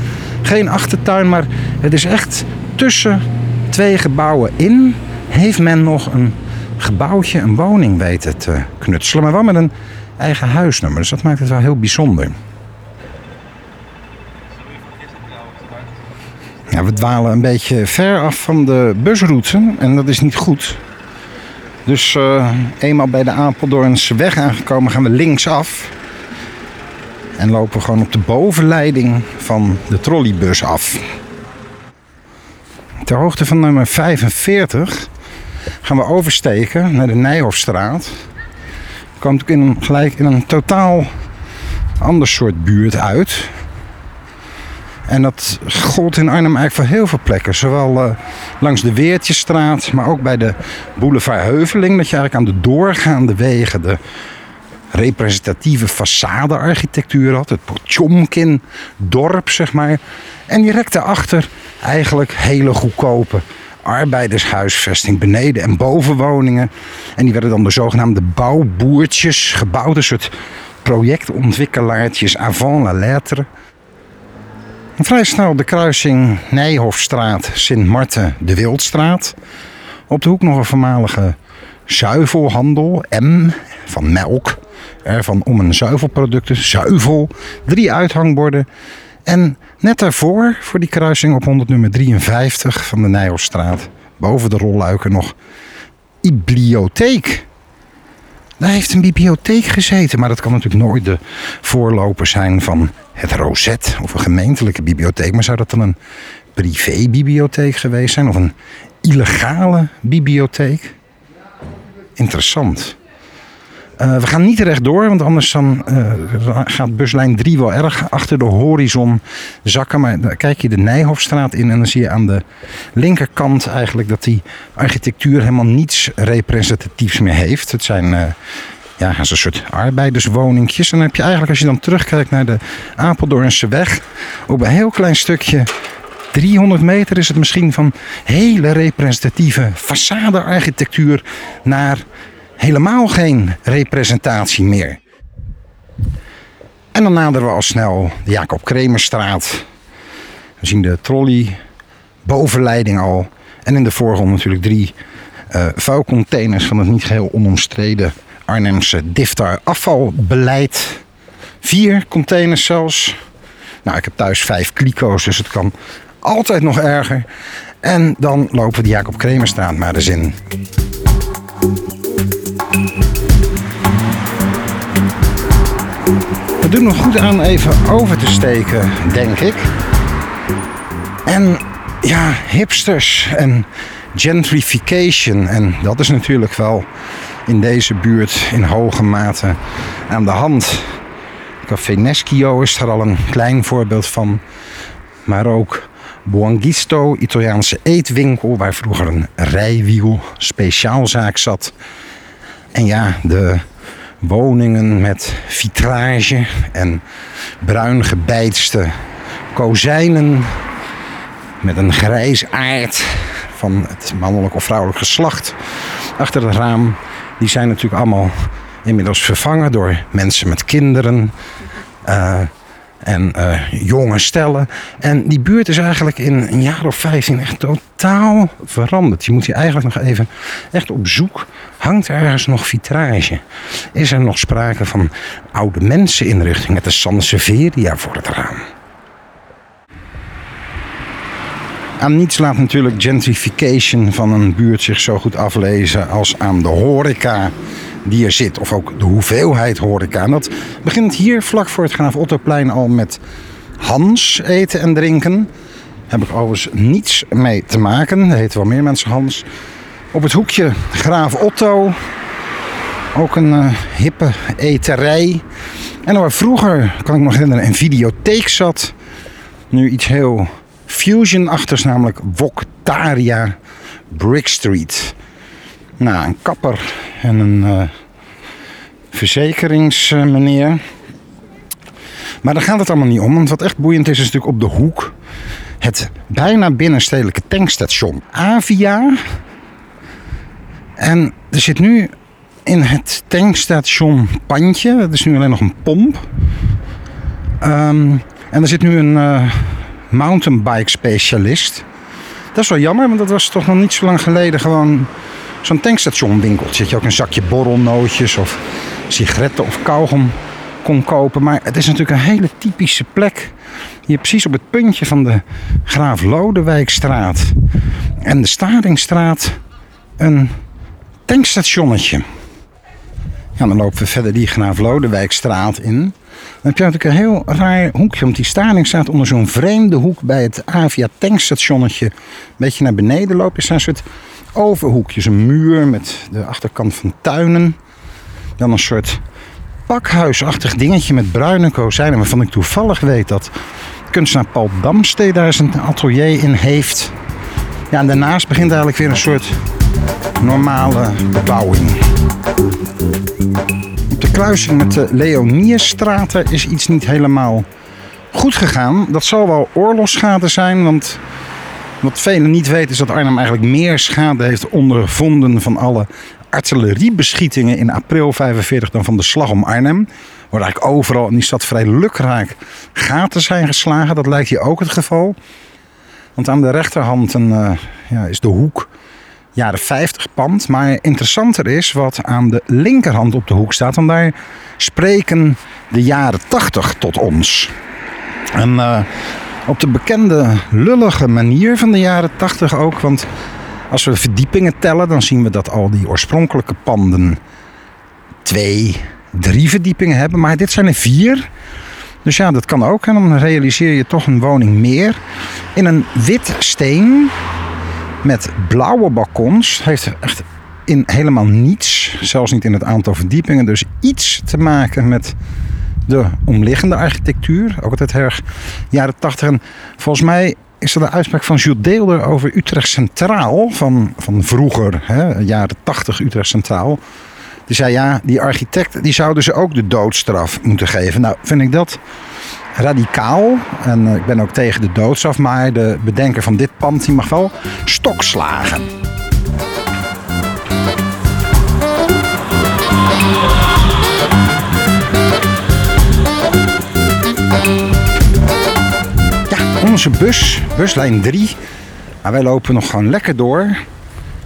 geen 0.42 0.70
achtertuin. 0.70 1.30
Maar 1.30 1.46
het 1.80 1.94
is 1.94 2.06
echt 2.06 2.46
tussen 2.75 3.22
twee 3.70 3.98
gebouwen 3.98 4.51
in 4.56 4.96
heeft 5.28 5.60
men 5.60 5.84
nog 5.84 6.13
een 6.13 6.34
gebouwtje, 6.78 7.39
een 7.39 7.56
woning 7.56 7.98
weten 7.98 8.38
te 8.38 8.62
knutselen. 8.78 9.24
Maar 9.24 9.34
wel 9.34 9.44
met 9.44 9.56
een 9.56 9.72
eigen 10.18 10.48
huisnummer. 10.48 11.00
Dus 11.00 11.10
dat 11.10 11.24
maakt 11.24 11.39
het 11.39 11.50
wel 11.50 11.60
heel 11.60 11.80
bijzonder. 11.80 12.28
We 16.89 16.96
dwalen 16.96 17.31
een 17.31 17.41
beetje 17.41 17.86
ver 17.86 18.19
af 18.19 18.41
van 18.41 18.65
de 18.65 18.96
busroute 19.03 19.74
en 19.79 19.96
dat 19.96 20.08
is 20.08 20.19
niet 20.19 20.36
goed. 20.36 20.77
Dus 21.84 22.15
uh, 22.15 22.51
eenmaal 22.79 23.08
bij 23.08 23.24
de 23.24 23.31
Apeldoornse 23.31 24.15
weg 24.15 24.38
aangekomen 24.38 24.91
gaan 24.91 25.03
we 25.03 25.10
linksaf. 25.10 25.89
En 27.38 27.50
lopen 27.50 27.81
gewoon 27.81 28.01
op 28.01 28.12
de 28.12 28.17
bovenleiding 28.17 29.22
van 29.38 29.77
de 29.88 30.00
trolleybus 30.00 30.63
af. 30.63 31.00
Ter 33.03 33.17
hoogte 33.17 33.46
van 33.46 33.60
nummer 33.60 33.88
45 33.88 35.08
gaan 35.81 35.98
we 35.98 36.03
oversteken 36.03 36.96
naar 36.96 37.08
de 37.08 37.15
Nijhofstraat. 37.15 38.12
We 39.13 39.19
komen 39.19 39.43
in 39.46 39.62
een, 39.62 39.77
gelijk 39.79 40.13
in 40.13 40.25
een 40.25 40.46
totaal 40.46 41.05
ander 42.00 42.27
soort 42.27 42.63
buurt 42.63 42.96
uit. 42.96 43.50
En 45.10 45.22
dat 45.22 45.60
gold 45.68 46.18
in 46.18 46.30
Arnhem 46.30 46.56
eigenlijk 46.58 46.75
voor 46.75 46.98
heel 46.98 47.08
veel 47.08 47.20
plekken. 47.24 47.56
Zowel 47.56 48.06
uh, 48.06 48.12
langs 48.60 48.82
de 48.82 48.94
Weertjesstraat, 48.94 49.92
maar 49.92 50.08
ook 50.08 50.22
bij 50.22 50.38
de 50.38 50.54
boulevard 50.94 51.42
Heuveling. 51.42 51.98
Dat 51.98 52.10
je 52.10 52.18
eigenlijk 52.18 52.36
aan 52.36 52.56
de 52.56 52.62
doorgaande 52.62 53.36
wegen 53.36 53.82
de 53.82 53.98
representatieve 54.92 55.88
façade-architectuur 55.88 57.36
had. 57.36 57.50
Het 57.50 57.66
Potjomkin-dorp, 57.66 59.50
zeg 59.50 59.74
maar. 59.74 60.00
En 60.46 60.62
direct 60.62 60.94
daarachter 60.94 61.50
eigenlijk 61.82 62.32
hele 62.32 62.74
goedkope 62.74 63.39
arbeidershuisvesting. 63.82 65.20
Beneden- 65.20 65.63
en 65.63 65.78
bovenwoningen. 65.78 66.72
En 67.16 67.24
die 67.24 67.32
werden 67.32 67.50
dan 67.51 67.63
de 67.63 67.72
zogenaamde 67.72 68.22
bouwboertjes 68.22 69.54
gebouwd. 69.54 69.98
Een 69.98 70.04
soort 70.04 70.32
projectontwikkelaartjes 70.82 72.38
avant 72.38 72.84
la 72.84 72.94
lettre. 72.94 73.46
Vrij 75.01 75.24
snel 75.24 75.56
de 75.56 75.63
kruising 75.63 76.39
Nijhofstraat, 76.50 77.51
Sint-Marten, 77.53 78.36
de 78.39 78.56
Wildstraat. 78.56 79.34
Op 80.08 80.22
de 80.22 80.29
hoek 80.29 80.41
nog 80.41 80.58
een 80.58 80.65
voormalige 80.65 81.36
zuivelhandel, 81.86 83.03
M 83.20 83.50
van 83.86 84.12
melk. 84.12 84.60
Van 85.03 85.44
om 85.44 85.60
een 85.60 85.74
zuivelproducten, 85.74 86.56
zuivel. 86.56 87.29
Drie 87.65 87.94
uithangborden. 87.94 88.68
En 89.24 89.58
net 89.79 89.98
daarvoor, 89.98 90.58
voor 90.62 90.79
die 90.79 90.89
kruising 90.89 91.36
op 91.36 91.44
100 91.44 91.70
nummer 91.70 91.91
53 91.91 92.88
van 92.88 93.01
de 93.01 93.08
Nijhofstraat, 93.08 93.89
boven 94.18 94.50
de 94.50 94.58
rolluiken 94.58 95.12
nog 95.12 95.36
bibliotheek. 96.22 97.46
Daar 98.60 98.70
heeft 98.70 98.94
een 98.94 99.01
bibliotheek 99.01 99.66
gezeten, 99.66 100.20
maar 100.20 100.30
dat 100.30 100.42
kan 100.42 100.51
natuurlijk 100.51 100.84
nooit 100.84 101.06
de 101.06 101.18
voorloper 101.62 102.28
zijn 102.28 102.62
van 102.62 102.89
het 103.13 103.32
Rozet 103.32 103.98
of 104.01 104.13
een 104.13 104.20
gemeentelijke 104.20 104.82
bibliotheek. 104.82 105.34
Maar 105.34 105.44
zou 105.44 105.58
dat 105.58 105.70
dan 105.70 105.80
een 105.80 105.96
privébibliotheek 106.54 107.75
geweest 107.75 108.13
zijn 108.13 108.28
of 108.28 108.36
een 108.36 108.54
illegale 109.01 109.88
bibliotheek? 110.01 110.96
Interessant. 112.13 112.98
Uh, 114.01 114.18
we 114.18 114.27
gaan 114.27 114.41
niet 114.41 114.60
rechtdoor, 114.60 115.08
want 115.08 115.22
anders 115.22 115.51
dan, 115.51 115.86
uh, 115.91 116.12
gaat 116.63 116.96
buslijn 116.96 117.36
3 117.36 117.58
wel 117.58 117.74
erg 117.74 118.12
achter 118.12 118.38
de 118.38 118.46
horizon 118.46 119.22
zakken. 119.63 120.00
Maar 120.00 120.20
dan 120.20 120.38
kijk 120.38 120.62
je 120.62 120.70
de 120.70 120.77
Nijhofstraat 120.77 121.53
in 121.53 121.72
en 121.72 121.77
dan 121.77 121.88
zie 121.88 122.01
je 122.01 122.10
aan 122.10 122.27
de 122.27 122.41
linkerkant 122.94 123.68
eigenlijk 123.68 124.08
dat 124.08 124.24
die 124.24 124.41
architectuur 124.74 125.39
helemaal 125.39 125.65
niets 125.65 126.10
representatiefs 126.15 127.20
meer 127.20 127.34
heeft. 127.34 127.72
Het 127.72 127.84
zijn 127.84 128.06
uh, 128.06 128.22
ja, 128.98 129.20
een 129.20 129.25
soort 129.25 129.63
arbeiderswoningjes. 129.70 130.91
En 130.91 130.98
dan 130.98 131.08
heb 131.08 131.15
je 131.15 131.22
eigenlijk, 131.22 131.51
als 131.51 131.60
je 131.60 131.65
dan 131.65 131.79
terugkijkt 131.79 132.29
naar 132.29 132.46
de 132.46 132.58
Apeldoornse 132.96 133.68
weg, 133.68 134.00
op 134.48 134.62
een 134.62 134.70
heel 134.70 134.89
klein 134.89 135.15
stukje 135.15 135.63
300 136.32 136.82
meter 136.82 137.18
is 137.18 137.27
het 137.27 137.38
misschien 137.38 137.74
van 137.74 137.94
hele 138.24 138.72
representatieve 138.72 139.72
façade-architectuur 139.75 141.24
naar 141.63 141.98
helemaal 142.60 143.08
geen 143.08 143.56
representatie 143.63 144.63
meer. 144.63 145.00
En 146.92 147.04
dan 147.04 147.13
naderen 147.13 147.48
we 147.48 147.54
al 147.54 147.62
snel 147.62 148.12
de 148.25 148.32
Jacob 148.32 148.63
Kremerstraat. 148.63 149.66
We 150.60 150.68
zien 150.68 150.82
de 150.82 150.98
trolley, 151.01 151.58
bovenleiding 152.24 153.00
al. 153.00 153.28
En 153.63 153.75
in 153.75 153.84
de 153.84 153.92
voorgrond 153.92 154.30
natuurlijk 154.30 154.62
drie 154.62 154.94
uh, 155.51 155.68
vuilcontainers 155.75 156.66
van 156.66 156.78
het 156.78 156.88
niet 156.88 157.04
geheel 157.04 157.30
onomstreden 157.32 158.13
Arnhemse 158.46 159.12
DIFTAR 159.12 159.60
afvalbeleid. 159.63 161.00
Vier 161.60 162.06
containers 162.08 162.66
zelfs. 162.66 163.16
Nou, 163.84 163.98
ik 163.98 164.04
heb 164.04 164.13
thuis 164.16 164.42
vijf 164.42 164.74
kliko's, 164.74 165.24
dus 165.24 165.38
het 165.38 165.48
kan 165.48 165.72
altijd 166.20 166.63
nog 166.63 166.80
erger. 166.80 167.25
En 167.80 168.16
dan 168.18 168.48
lopen 168.51 168.75
we 168.75 168.84
de 168.84 168.89
Jacob 168.89 169.18
Kremerstraat 169.18 169.75
maar 169.75 169.96
eens 169.96 170.08
in. 170.08 170.34
Het 176.70 176.78
doet 176.78 176.88
nog 176.88 176.98
goed 176.98 177.18
aan 177.18 177.42
even 177.42 177.90
over 177.92 178.18
te 178.18 178.28
steken, 178.28 178.92
denk 179.14 179.40
ik. 179.40 179.54
En 181.26 181.58
ja, 182.02 182.34
hipsters 182.48 183.30
en 183.36 183.66
gentrification. 184.16 185.48
En 185.48 185.76
dat 185.84 186.00
is 186.00 186.10
natuurlijk 186.10 186.54
wel 186.54 186.84
in 187.46 187.62
deze 187.62 187.94
buurt 187.94 188.50
in 188.54 188.64
hoge 188.64 189.04
mate 189.04 189.56
aan 190.10 190.26
de 190.26 190.32
hand. 190.32 190.84
Café 191.66 191.94
Neschio 191.94 192.62
is 192.62 192.80
er 192.80 192.90
al 192.90 193.02
een 193.02 193.18
klein 193.30 193.64
voorbeeld 193.64 194.08
van. 194.08 194.40
Maar 195.24 195.46
ook 195.46 195.90
Buongisto, 196.24 197.16
Italiaanse 197.16 197.80
eetwinkel, 197.84 198.58
waar 198.58 198.74
vroeger 198.74 199.08
een 199.08 199.28
rijwiel 199.36 200.20
speciaalzaak 200.38 201.38
zat. 201.38 201.74
En 202.72 202.86
ja, 202.86 203.15
de 203.24 203.60
woningen 204.19 205.01
met 205.01 205.34
vitrage 205.47 206.45
en 206.71 207.01
bruin 207.60 208.03
gebeitste 208.05 208.89
kozijnen 209.53 210.45
met 211.62 211.77
een 211.77 211.93
grijs 211.93 212.51
aard 212.51 213.05
van 213.55 213.86
het 213.88 214.13
mannelijk 214.19 214.55
of 214.55 214.63
vrouwelijk 214.63 214.97
geslacht 214.97 215.55
achter 216.17 216.45
het 216.47 216.55
raam. 216.55 216.95
Die 217.39 217.49
zijn 217.49 217.67
natuurlijk 217.67 217.95
allemaal 217.95 218.32
inmiddels 218.84 219.23
vervangen 219.23 219.71
door 219.71 220.03
mensen 220.12 220.49
met 220.49 220.65
kinderen. 220.65 221.32
Uh, 222.10 222.39
en 223.04 223.34
uh, 223.38 223.72
jonge 223.72 224.20
stellen. 224.20 224.70
En 225.00 225.28
die 225.28 225.40
buurt 225.40 225.68
is 225.68 225.78
eigenlijk 225.78 226.18
in 226.18 226.34
een 226.34 226.62
jaar 226.62 226.86
of 226.86 226.96
15 226.96 227.40
echt 227.40 227.60
totaal 227.60 228.50
veranderd. 228.66 229.26
Je 229.26 229.32
moet 229.32 229.46
hier 229.46 229.56
eigenlijk 229.56 229.96
nog 229.96 230.04
even 230.04 230.28
echt 230.72 230.92
op 230.92 231.08
zoek. 231.08 231.48
Hangt 231.78 232.08
er 232.08 232.16
ergens 232.16 232.48
nog 232.48 232.68
vitrage? 232.68 233.40
Is 233.94 234.12
er 234.12 234.22
nog 234.22 234.38
sprake 234.38 234.86
van 234.86 235.10
oude 235.52 235.80
menseninrichting 235.82 236.74
met 236.74 236.84
de 236.84 236.90
Sanseveria 236.90 237.98
voor 237.98 238.14
het 238.14 238.28
raam? 238.28 238.58
Aan 242.00 242.18
niets 242.18 242.38
laat 242.38 242.58
natuurlijk 242.58 243.02
gentrification 243.02 244.14
van 244.14 244.34
een 244.34 244.56
buurt 244.56 244.82
zich 244.82 245.00
zo 245.00 245.20
goed 245.20 245.36
aflezen 245.36 246.10
als 246.10 246.40
aan 246.40 246.62
de 246.62 246.68
horeca 246.68 247.52
die 248.10 248.26
er 248.26 248.32
zit. 248.32 248.60
Of 248.60 248.74
ook 248.74 249.00
de 249.00 249.06
hoeveelheid 249.06 249.78
horeca. 249.78 250.24
En 250.24 250.32
dat 250.32 250.50
begint 250.84 251.15
hier 251.15 251.41
vlak 251.41 251.69
voor 251.69 251.84
het 251.84 251.93
Graaf 251.93 252.15
Ottoplein 252.15 252.69
al 252.69 252.88
met 252.88 253.19
Hans 253.78 254.41
eten 254.41 254.82
en 254.82 254.93
drinken. 254.93 255.50
Heb 256.08 256.22
ik 256.22 256.34
overigens 256.34 256.69
niets 256.74 257.24
mee 257.30 257.63
te 257.65 257.80
maken. 257.80 258.30
Er 258.30 258.38
heten 258.38 258.58
wel 258.60 258.67
meer 258.67 258.84
mensen 258.84 259.10
Hans. 259.10 259.43
Op 260.12 260.24
het 260.24 260.32
hoekje 260.32 260.72
Graaf 260.91 261.36
Otto. 261.36 261.93
Ook 263.17 263.36
een 263.36 263.54
uh, 263.54 263.74
hippe 263.95 264.32
eterij. 264.56 265.41
En 266.06 266.19
waar 266.19 266.32
vroeger, 266.32 266.95
kan 267.04 267.13
ik 267.13 267.19
me 267.19 267.26
nog 267.26 267.34
herinneren, 267.34 267.65
een 267.65 267.76
videotheek 267.76 268.48
zat. 268.48 268.93
Nu 269.69 269.89
iets 269.89 270.08
heel 270.08 270.48
fusion-achtigs, 270.86 271.84
namelijk 271.84 272.19
Woktaria 272.36 273.58
Brick 274.08 274.48
Street. 274.48 275.15
Nou, 275.98 276.26
een 276.26 276.38
kapper 276.41 276.93
en 277.22 277.39
een 277.39 277.63
uh, 277.63 277.82
verzekeringsmeneer. 279.10 280.80
Maar 282.41 282.54
daar 282.54 282.63
gaat 282.63 282.80
het 282.80 282.89
allemaal 282.89 283.08
niet 283.08 283.19
om. 283.19 283.34
Want 283.34 283.50
wat 283.50 283.62
echt 283.62 283.78
boeiend 283.78 284.08
is, 284.08 284.19
is 284.19 284.32
natuurlijk 284.32 284.52
op 284.52 284.60
de 284.60 284.76
hoek 284.78 285.13
het 285.80 286.10
bijna 286.28 286.72
binnenstedelijke 286.72 287.41
tankstation 287.48 288.22
Avia. 288.32 289.17
En 290.95 291.34
er 291.50 291.60
zit 291.60 291.80
nu 291.80 292.10
in 292.63 292.82
het 292.82 293.24
tankstation 293.28 294.30
pandje, 294.45 294.98
dat 294.98 295.13
is 295.13 295.26
nu 295.26 295.36
alleen 295.36 295.50
nog 295.50 295.60
een 295.60 295.74
pomp. 295.84 296.28
Um, 297.63 298.22
en 298.50 298.62
er 298.62 298.67
zit 298.67 298.82
nu 298.82 298.98
een 298.98 299.13
uh, 299.13 299.54
mountainbike 300.10 300.89
specialist. 300.89 301.84
Dat 302.54 302.63
is 302.63 302.69
wel 302.69 302.80
jammer, 302.80 303.08
want 303.08 303.19
dat 303.19 303.30
was 303.30 303.50
toch 303.50 303.67
nog 303.67 303.76
niet 303.76 303.93
zo 303.93 304.06
lang 304.06 304.22
geleden 304.22 304.60
gewoon 304.60 305.08
zo'n 305.62 305.80
tankstationwinkeltje. 305.80 306.82
Dat 306.82 306.89
je 306.89 306.95
ook 306.95 307.04
een 307.04 307.12
zakje 307.12 307.41
borrelnootjes 307.41 308.38
of 308.38 308.60
sigaretten 309.08 309.65
of 309.65 309.84
kauwgom 309.84 310.32
kon 310.84 311.04
kopen. 311.04 311.43
Maar 311.43 311.60
het 311.63 311.78
is 311.78 311.86
natuurlijk 311.86 312.12
een 312.12 312.26
hele 312.26 312.50
typische 312.58 313.04
plek. 313.13 313.52
Hier 314.06 314.17
precies 314.17 314.45
op 314.45 314.52
het 314.52 314.69
puntje 314.69 315.06
van 315.06 315.24
de 315.24 315.41
Graaf 315.84 316.22
Lodewijkstraat 316.22 317.52
en 318.19 318.41
de 318.41 318.48
Staringstraat 318.48 319.52
een 320.17 320.50
tankstationnetje. 321.26 322.22
Ja, 323.54 323.67
dan 323.67 323.78
lopen 323.78 323.98
we 323.98 324.06
verder 324.06 324.34
die 324.34 324.48
Graaf 324.48 324.78
Lodewijkstraat 324.78 325.80
in. 325.80 326.13
Dan 326.62 326.71
heb 326.71 326.78
je 326.78 326.84
natuurlijk 326.84 327.04
een 327.04 327.25
heel 327.25 327.43
raar 327.45 327.89
hoekje. 327.93 328.23
Want 328.23 328.36
die 328.36 328.45
Staring 328.45 328.88
staat 328.88 329.10
onder 329.10 329.28
zo'n 329.28 329.47
vreemde 329.47 329.95
hoek 329.95 330.21
bij 330.21 330.41
het 330.41 330.62
Avia 330.65 331.08
tankstationnetje. 331.17 332.06
Een 332.06 332.12
beetje 332.58 332.84
naar 332.84 332.93
beneden 332.93 333.36
lopen. 333.36 333.58
Er 333.58 333.63
staan 333.63 333.75
een 333.75 333.82
soort 333.82 334.04
overhoekjes. 334.54 335.25
Een 335.25 335.45
muur 335.45 335.88
met 335.88 336.28
de 336.32 336.43
achterkant 336.43 336.93
van 336.93 337.13
tuinen. 337.21 337.75
Dan 338.56 338.71
een 338.71 338.80
soort 338.80 339.19
pakhuisachtig 339.86 340.75
dingetje 340.75 341.13
met 341.13 341.32
bruine 341.32 341.71
kozijnen. 341.71 342.17
Waarvan 342.17 342.41
ik 342.41 342.49
toevallig 342.49 342.99
weet 342.99 343.28
dat 343.28 343.52
kunstenaar 344.12 344.47
Paul 344.47 344.69
Damstee 344.82 345.34
daar 345.34 345.54
zijn 345.54 345.82
atelier 345.82 346.43
in 346.43 346.54
heeft. 346.54 347.12
Ja, 347.91 347.99
en 347.99 348.08
daarnaast 348.08 348.47
begint 348.47 348.69
eigenlijk 348.69 348.97
weer 348.97 349.10
een 349.10 349.17
soort 349.17 349.49
normale 350.41 351.12
bebouwing. 351.32 351.89
Kruising 354.39 354.78
met 354.78 354.91
de 354.93 355.08
Leoniestraten 355.12 356.45
is 356.52 356.67
iets 356.67 356.88
niet 356.88 357.06
helemaal 357.06 357.63
goed 358.32 358.56
gegaan. 358.56 359.08
Dat 359.10 359.23
zal 359.23 359.47
wel 359.47 359.69
oorlogsschade 359.73 360.47
zijn, 360.47 360.84
want 360.84 361.19
wat 361.99 362.19
velen 362.19 362.52
niet 362.52 362.67
weten 362.67 362.89
is 362.89 362.97
dat 362.97 363.10
Arnhem 363.10 363.38
eigenlijk 363.38 363.67
meer 363.67 363.99
schade 363.99 364.43
heeft 364.43 364.69
ondervonden 364.69 365.62
van 365.62 365.78
alle 365.78 366.08
artilleriebeschietingen 366.49 367.78
in 367.78 367.89
april 367.89 368.34
45 368.34 368.89
dan 368.89 369.04
van 369.04 369.17
de 369.17 369.23
slag 369.23 369.49
om 369.52 369.63
Arnhem. 369.63 370.08
Waar 370.49 370.62
eigenlijk 370.62 370.91
overal 370.93 371.28
in 371.28 371.34
die 371.34 371.43
stad 371.43 371.65
vrij 371.65 371.88
lukraak 371.88 372.56
gaten 372.93 373.41
zijn 373.41 373.67
geslagen. 373.67 374.15
Dat 374.15 374.28
lijkt 374.28 374.49
hier 374.49 374.60
ook 374.60 374.80
het 374.80 374.91
geval. 374.91 375.36
Want 376.34 376.49
aan 376.49 376.62
de 376.62 376.69
rechterhand 376.69 377.34
een, 377.34 377.49
uh, 377.49 377.71
ja, 378.10 378.25
is 378.25 378.39
de 378.39 378.47
hoek 378.47 378.88
jaren 379.52 379.80
50 379.80 380.28
pand. 380.34 380.68
Maar 380.68 380.98
interessanter 381.02 381.68
is 381.68 381.92
wat 381.92 382.24
aan 382.24 382.50
de 382.50 382.62
linkerhand 382.66 383.36
op 383.36 383.48
de 383.48 383.54
hoek 383.54 383.74
staat. 383.74 383.96
Want 383.96 384.08
daar 384.08 384.34
spreken 384.78 385.58
de 385.90 386.04
jaren 386.04 386.40
80 386.48 386.94
tot 386.94 387.18
ons. 387.18 387.70
En 388.54 388.74
uh, 388.74 389.00
op 389.68 389.80
de 389.80 389.88
bekende 389.88 390.54
lullige 390.70 391.28
manier 391.28 391.78
van 391.78 391.92
de 391.92 392.00
jaren 392.00 392.32
80 392.36 392.76
ook. 392.76 393.00
Want 393.00 393.28
Als 393.90 394.06
we 394.06 394.16
verdiepingen 394.16 394.74
tellen, 394.80 395.08
dan 395.08 395.22
zien 395.22 395.44
we 395.44 395.50
dat 395.50 395.70
al 395.70 395.90
die 395.90 396.08
oorspronkelijke 396.08 396.76
panden 396.84 397.38
twee, 398.44 398.96
drie 399.30 399.70
verdiepingen 399.70 400.18
hebben. 400.18 400.40
Maar 400.40 400.58
dit 400.58 400.72
zijn 400.72 400.88
er 400.88 400.94
vier. 400.94 401.50
Dus 402.22 402.38
ja, 402.38 402.52
dat 402.52 402.66
kan 402.66 402.84
ook. 402.84 403.06
En 403.06 403.14
dan 403.14 403.38
realiseer 403.38 403.94
je 403.94 404.06
toch 404.06 404.28
een 404.28 404.40
woning 404.40 404.78
meer. 404.78 405.16
In 405.76 405.86
een 405.86 406.06
wit 406.14 406.56
steen 406.60 407.30
met 408.23 408.49
blauwe 408.67 409.10
balkons. 409.10 409.84
Heeft 409.84 410.13
echt 410.19 410.43
in 410.86 411.03
helemaal 411.05 411.45
niets, 411.45 412.17
zelfs 412.21 412.51
niet 412.51 412.65
in 412.65 412.73
het 412.73 412.84
aantal 412.84 413.15
verdiepingen, 413.15 413.65
dus 413.65 413.84
iets 413.99 414.41
te 414.45 414.58
maken 414.58 415.08
met 415.08 415.36
de 416.05 416.25
omliggende 416.45 416.95
architectuur. 416.95 417.75
Ook 417.82 417.91
altijd 417.91 418.12
erg 418.12 418.41
jaren 418.89 419.15
tachtig. 419.19 419.47
En 419.47 419.62
volgens 419.97 420.25
mij 420.25 420.55
is 420.79 420.95
er 420.95 421.01
de 421.01 421.10
uitspraak 421.10 421.43
van 421.43 421.55
Jules 421.55 421.82
Deelder 421.82 422.25
over 422.25 422.58
Utrecht 422.58 422.88
Centraal. 422.88 423.69
Van, 423.69 424.13
van 424.17 424.43
vroeger, 424.43 424.99
hè, 425.03 425.39
jaren 425.39 425.75
80 425.84 426.19
Utrecht 426.19 426.47
Centraal. 426.47 426.99
Die 427.65 427.75
zei 427.75 427.91
ja, 427.91 428.21
die 428.23 428.41
architect 428.41 429.03
die 429.03 429.13
zouden 429.13 429.43
ze 429.43 429.53
ook 429.53 429.73
de 429.73 429.88
doodstraf 429.88 430.62
moeten 430.62 430.88
geven. 430.88 431.21
Nou, 431.21 431.36
vind 431.43 431.62
ik 431.62 431.71
dat 431.71 431.99
radicaal. 432.80 433.58
En 433.86 434.08
eh, 434.08 434.15
ik 434.15 434.26
ben 434.26 434.39
ook 434.39 434.52
tegen 434.52 434.82
de 434.82 434.92
doodstraf. 434.92 435.38
Maar 435.38 435.74
de 435.74 435.98
bedenker 436.04 436.44
van 436.44 436.56
dit 436.56 436.70
pand 436.78 437.06
die 437.06 437.13
mag 437.13 437.30
wel 437.30 437.52
stokslagen. 437.86 438.82
onze 449.89 450.10
bus, 450.10 450.62
buslijn 450.78 451.22
3. 451.22 451.56
Maar 452.22 452.32
wij 452.32 452.42
lopen 452.44 452.74
nog 452.74 452.89
gewoon 452.89 453.10
lekker 453.10 453.36
door. 453.36 453.78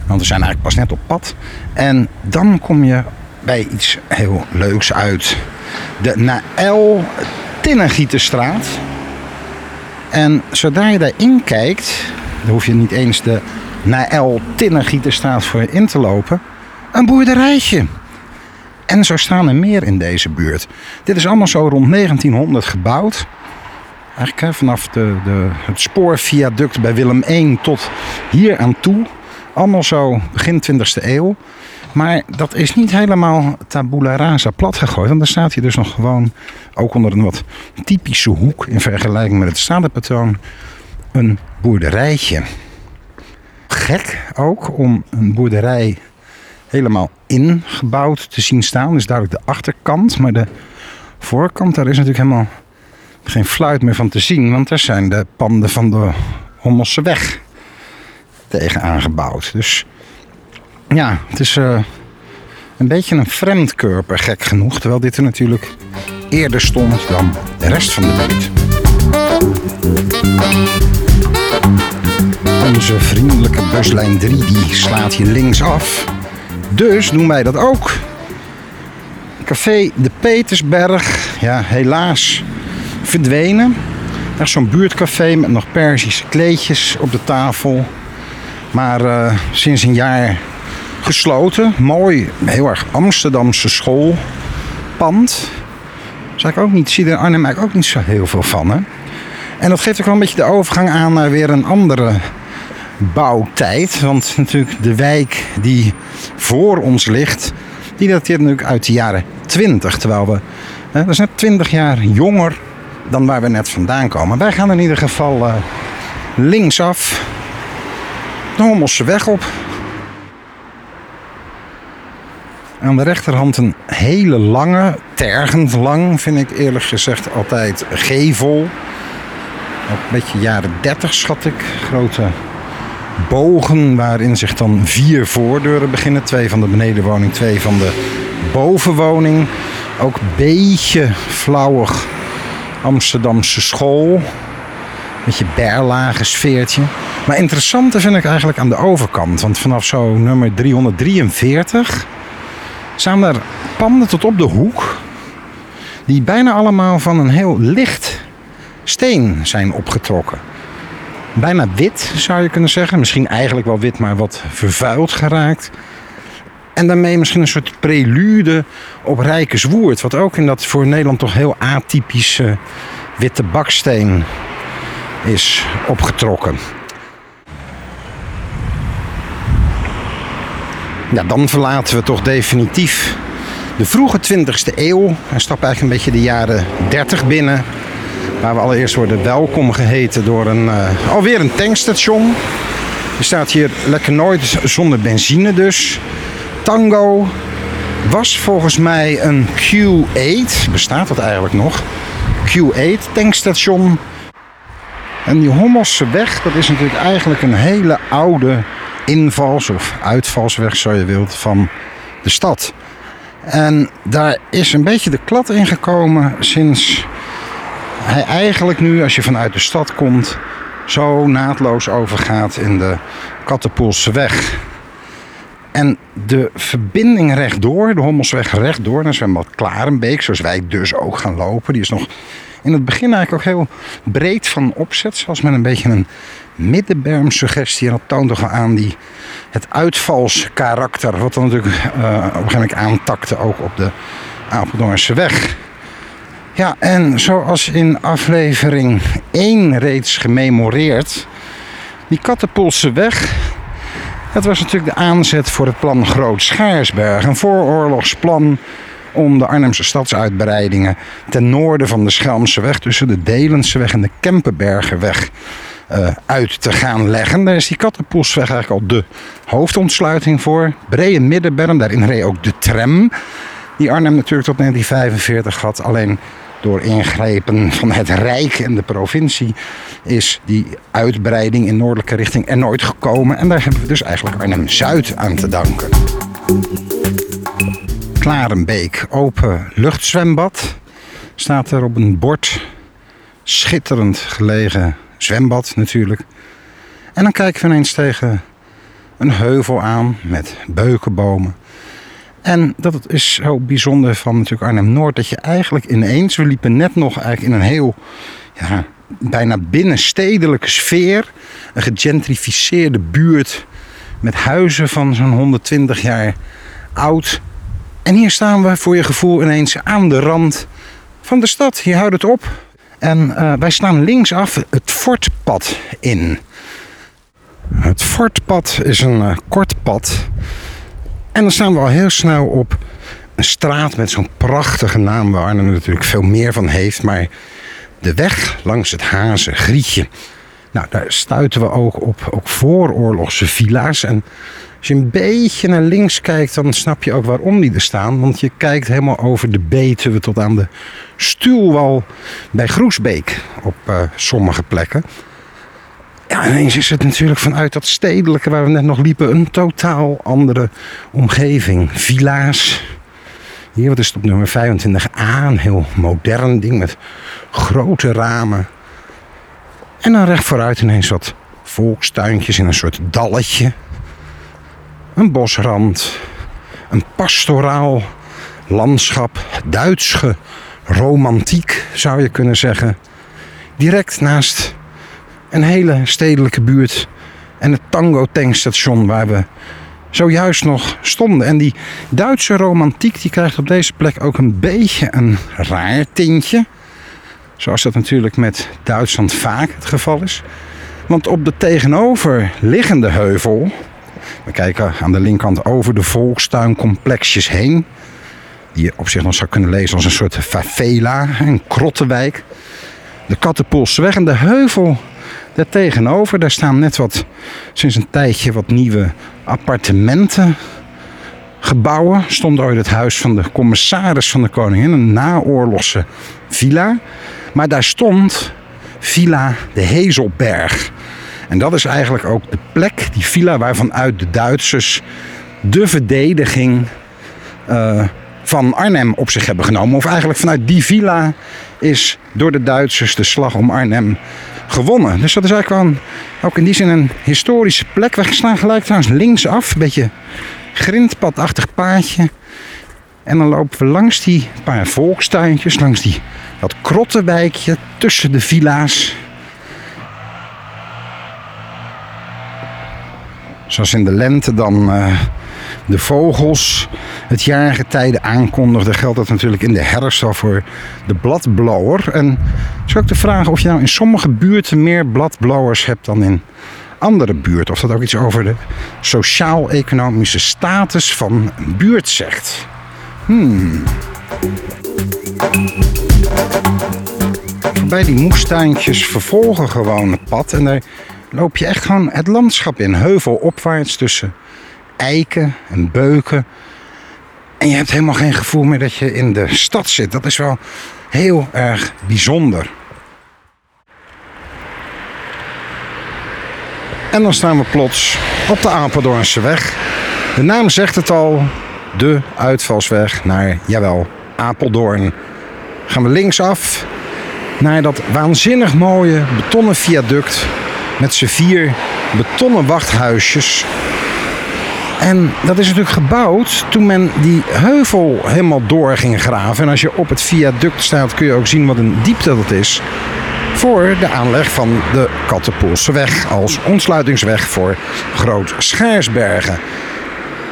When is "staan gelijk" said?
448.33-448.83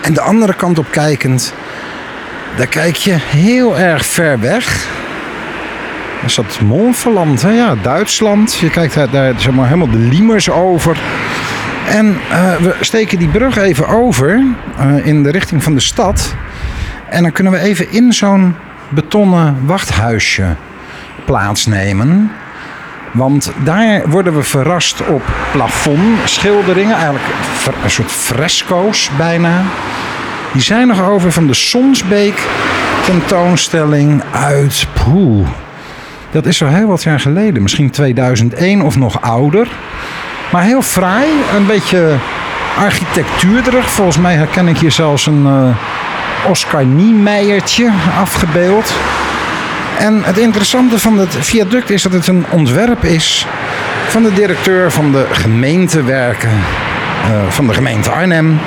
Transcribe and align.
En 0.02 0.14
de 0.14 0.22
andere 0.22 0.54
kant 0.54 0.80
op 0.80 0.86
kijkend, 0.92 1.54
daar 2.56 2.68
kijk 2.68 2.96
je 2.96 3.18
heel 3.20 3.78
erg 3.78 4.06
ver 4.06 4.40
weg. 4.40 4.88
Is 6.26 6.36
dat 6.36 6.60
Montferland, 6.66 7.42
hè? 7.42 7.50
ja, 7.50 7.76
Duitsland. 7.82 8.56
Je 8.56 8.70
kijkt 8.70 8.94
daar, 8.94 9.10
daar 9.10 9.34
zeg 9.38 9.54
maar, 9.54 9.66
helemaal 9.66 9.92
de 9.92 9.98
Liemers 9.98 10.50
over. 10.50 11.00
En 11.88 12.08
uh, 12.08 12.56
we 12.56 12.76
steken 12.80 13.20
die 13.20 13.28
brug 13.28 13.58
even 13.58 13.88
over 13.88 14.44
uh, 14.80 15.06
in 15.06 15.24
de 15.24 15.32
richting 15.32 15.64
van 15.64 15.74
de 15.74 15.80
stad. 15.80 16.36
En 17.10 17.24
dan 17.24 17.32
kunnen 17.32 17.54
we 17.54 17.60
even 17.60 17.92
in 17.92 18.14
zo'n 18.14 18.56
betonnen 18.90 19.58
wachthuisje 19.66 20.56
plaatsnemen. 21.26 22.32
Want 23.12 23.52
daar 23.64 24.10
worden 24.10 24.36
we 24.36 24.44
verrast 24.44 25.08
op 25.08 25.22
plafondschilderingen, 25.52 26.96
eigenlijk 26.96 27.26
een 27.84 27.90
soort 27.90 28.12
fresco's 28.12 29.10
bijna. 29.18 29.62
Die 30.54 30.62
zijn 30.62 30.88
nog 30.88 31.02
over 31.02 31.32
van 31.32 31.48
de 31.48 31.54
Sonsbeek 31.54 32.48
tentoonstelling 33.06 34.24
uit. 34.32 34.88
Poeh, 34.94 35.48
dat 36.32 36.46
is 36.46 36.64
al 36.64 36.70
heel 36.70 36.88
wat 36.88 37.04
jaar 37.04 37.20
geleden, 37.20 37.62
misschien 37.62 37.90
2001 37.90 38.82
of 38.82 38.98
nog 38.98 39.22
ouder. 39.22 39.68
Maar 40.52 40.64
heel 40.64 40.82
fraai, 40.82 41.28
een 41.56 41.66
beetje 41.66 42.16
architectuurderig. 42.78 43.92
Volgens 43.92 44.18
mij 44.18 44.36
herken 44.36 44.68
ik 44.68 44.78
hier 44.78 44.92
zelfs 44.92 45.26
een 45.26 45.44
uh, 45.46 45.76
Oscar 46.50 46.86
Niemeyertje 46.86 47.90
afgebeeld. 48.20 48.94
En 49.98 50.24
het 50.24 50.38
interessante 50.38 51.00
van 51.00 51.18
het 51.18 51.36
viaduct 51.40 51.90
is 51.90 52.02
dat 52.02 52.14
het 52.14 52.28
een 52.28 52.46
ontwerp 52.50 53.04
is 53.04 53.48
van 54.08 54.24
de 54.24 54.34
directeur 54.34 54.92
van 54.92 55.12
de 55.12 55.26
gemeentewerken 55.32 56.50
uh, 56.50 57.48
van 57.50 57.68
de 57.68 57.74
gemeente 57.74 58.12
Arnhem. 58.12 58.60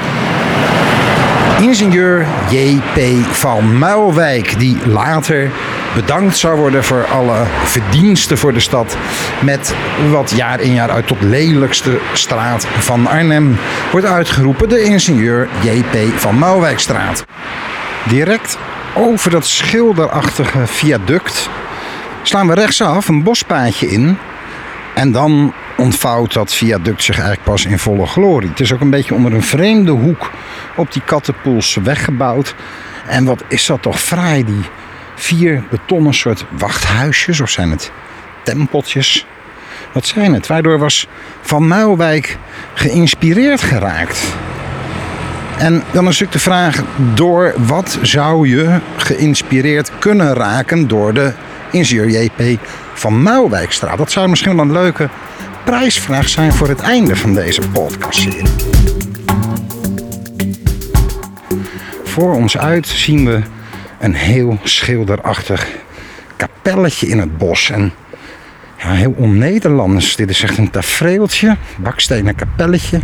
Ingenieur 1.60 2.26
J.P. 2.50 3.00
van 3.30 3.78
Muilwijk, 3.78 4.58
die 4.58 4.76
later 4.86 5.50
bedankt 5.94 6.36
zou 6.36 6.58
worden 6.58 6.84
voor 6.84 7.06
alle 7.06 7.44
verdiensten 7.64 8.38
voor 8.38 8.52
de 8.52 8.60
stad. 8.60 8.96
Met 9.42 9.74
wat 10.10 10.32
jaar 10.36 10.60
in 10.60 10.72
jaar 10.72 10.90
uit 10.90 11.06
tot 11.06 11.22
lelijkste 11.22 11.98
straat 12.12 12.66
van 12.66 13.06
Arnhem 13.06 13.56
wordt 13.92 14.06
uitgeroepen 14.06 14.68
de 14.68 14.82
ingenieur 14.82 15.48
J.P. 15.62 16.20
van 16.20 16.38
Mouwwijkstraat. 16.38 17.24
Direct 18.08 18.58
over 18.94 19.30
dat 19.30 19.46
schilderachtige 19.46 20.66
viaduct 20.66 21.48
slaan 22.22 22.48
we 22.48 22.54
rechtsaf 22.54 23.08
een 23.08 23.22
bospaadje 23.22 23.90
in. 23.90 24.18
En 24.94 25.12
dan 25.12 25.52
ontvouwt 25.76 26.32
dat 26.32 26.54
viaduct 26.54 27.02
zich 27.02 27.16
eigenlijk 27.16 27.44
pas 27.44 27.64
in 27.64 27.78
volle 27.78 28.06
glorie. 28.06 28.48
Het 28.48 28.60
is 28.60 28.72
ook 28.72 28.80
een 28.80 28.90
beetje 28.90 29.14
onder 29.14 29.34
een 29.34 29.42
vreemde 29.42 29.90
hoek 29.90 30.30
op 30.76 30.92
die 30.92 31.02
Kattenpoelse 31.04 31.82
weggebouwd. 31.82 32.54
En 33.06 33.24
wat 33.24 33.44
is 33.48 33.66
dat 33.66 33.82
toch 33.82 34.00
fraai, 34.00 34.44
die 34.44 34.64
vier 35.24 35.62
betonnen 35.70 36.14
soort 36.14 36.44
wachthuisjes, 36.50 37.40
of 37.40 37.50
zijn 37.50 37.70
het 37.70 37.92
tempeltjes? 38.42 39.26
Wat 39.92 40.06
zijn 40.06 40.34
het? 40.34 40.46
Waardoor 40.46 40.78
was 40.78 41.08
Van 41.40 41.68
Muilwijk 41.68 42.38
geïnspireerd 42.74 43.60
geraakt. 43.60 44.22
En 45.58 45.72
dan 45.72 46.08
is 46.08 46.20
natuurlijk 46.20 46.32
de 46.32 46.38
vraag: 46.38 46.82
door 47.14 47.54
wat 47.56 47.98
zou 48.02 48.48
je 48.48 48.80
geïnspireerd 48.96 49.90
kunnen 49.98 50.34
raken 50.34 50.88
door 50.88 51.14
de 51.14 51.32
ingenieur 51.70 52.08
JP 52.22 52.60
van 52.94 53.22
Muilwijkstraat? 53.22 53.98
Dat 53.98 54.12
zou 54.12 54.28
misschien 54.28 54.56
wel 54.56 54.64
een 54.64 54.72
leuke 54.72 55.08
prijsvraag 55.64 56.28
zijn 56.28 56.52
voor 56.52 56.68
het 56.68 56.80
einde 56.80 57.16
van 57.16 57.34
deze 57.34 57.68
podcastserie. 57.68 58.42
Voor 62.04 62.34
ons 62.34 62.58
uit 62.58 62.86
zien 62.86 63.24
we 63.24 63.40
een 64.04 64.14
heel 64.14 64.58
schilderachtig 64.62 65.68
kapelletje 66.36 67.06
in 67.06 67.18
het 67.18 67.38
bos. 67.38 67.70
En 67.70 67.92
ja, 68.76 68.92
heel 68.92 69.14
on-Nederlands. 69.16 70.16
Dit 70.16 70.30
is 70.30 70.42
echt 70.42 70.58
een 70.58 70.70
tafereeltje, 70.70 71.56
bakstenen 71.76 72.34
kapelletje. 72.34 73.00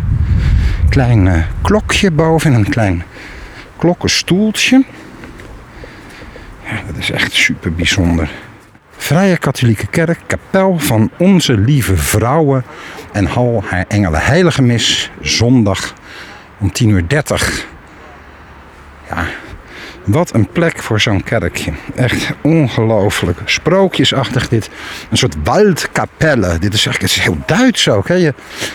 Klein 0.88 1.26
uh, 1.26 1.42
klokje 1.62 2.10
boven 2.10 2.52
en 2.52 2.58
een 2.58 2.68
klein 2.68 3.02
klokkenstoeltje. 3.76 4.84
Ja, 6.64 6.82
dat 6.86 6.96
is 6.96 7.10
echt 7.10 7.32
super 7.32 7.72
bijzonder. 7.72 8.30
Vrije 8.96 9.36
Katholieke 9.36 9.86
Kerk, 9.86 10.18
kapel 10.26 10.78
van 10.78 11.10
Onze 11.18 11.58
Lieve 11.58 11.96
Vrouwen 11.96 12.64
en 13.12 13.26
hal 13.26 13.62
haar 13.66 13.84
Engelen 13.88 14.20
Heilige 14.20 14.62
Mis, 14.62 15.10
zondag 15.20 15.94
om 16.58 16.72
10.30 16.82 16.86
uur. 16.86 17.04
Ja, 19.08 19.26
wat 20.04 20.34
een 20.34 20.48
plek 20.48 20.82
voor 20.82 21.00
zo'n 21.00 21.22
kerkje. 21.22 21.72
Echt 21.94 22.32
ongelooflijk. 22.40 23.38
Sprookjesachtig 23.44 24.48
dit. 24.48 24.70
Een 25.10 25.16
soort 25.16 25.36
waldkapelle. 25.44 26.58
Dit 26.58 26.74
is 26.74 26.86
echt 26.86 27.02
is 27.02 27.20
heel 27.20 27.38
Duits 27.46 27.88
ook. 27.88 28.08
Hè? 28.08 28.14
Je 28.14 28.34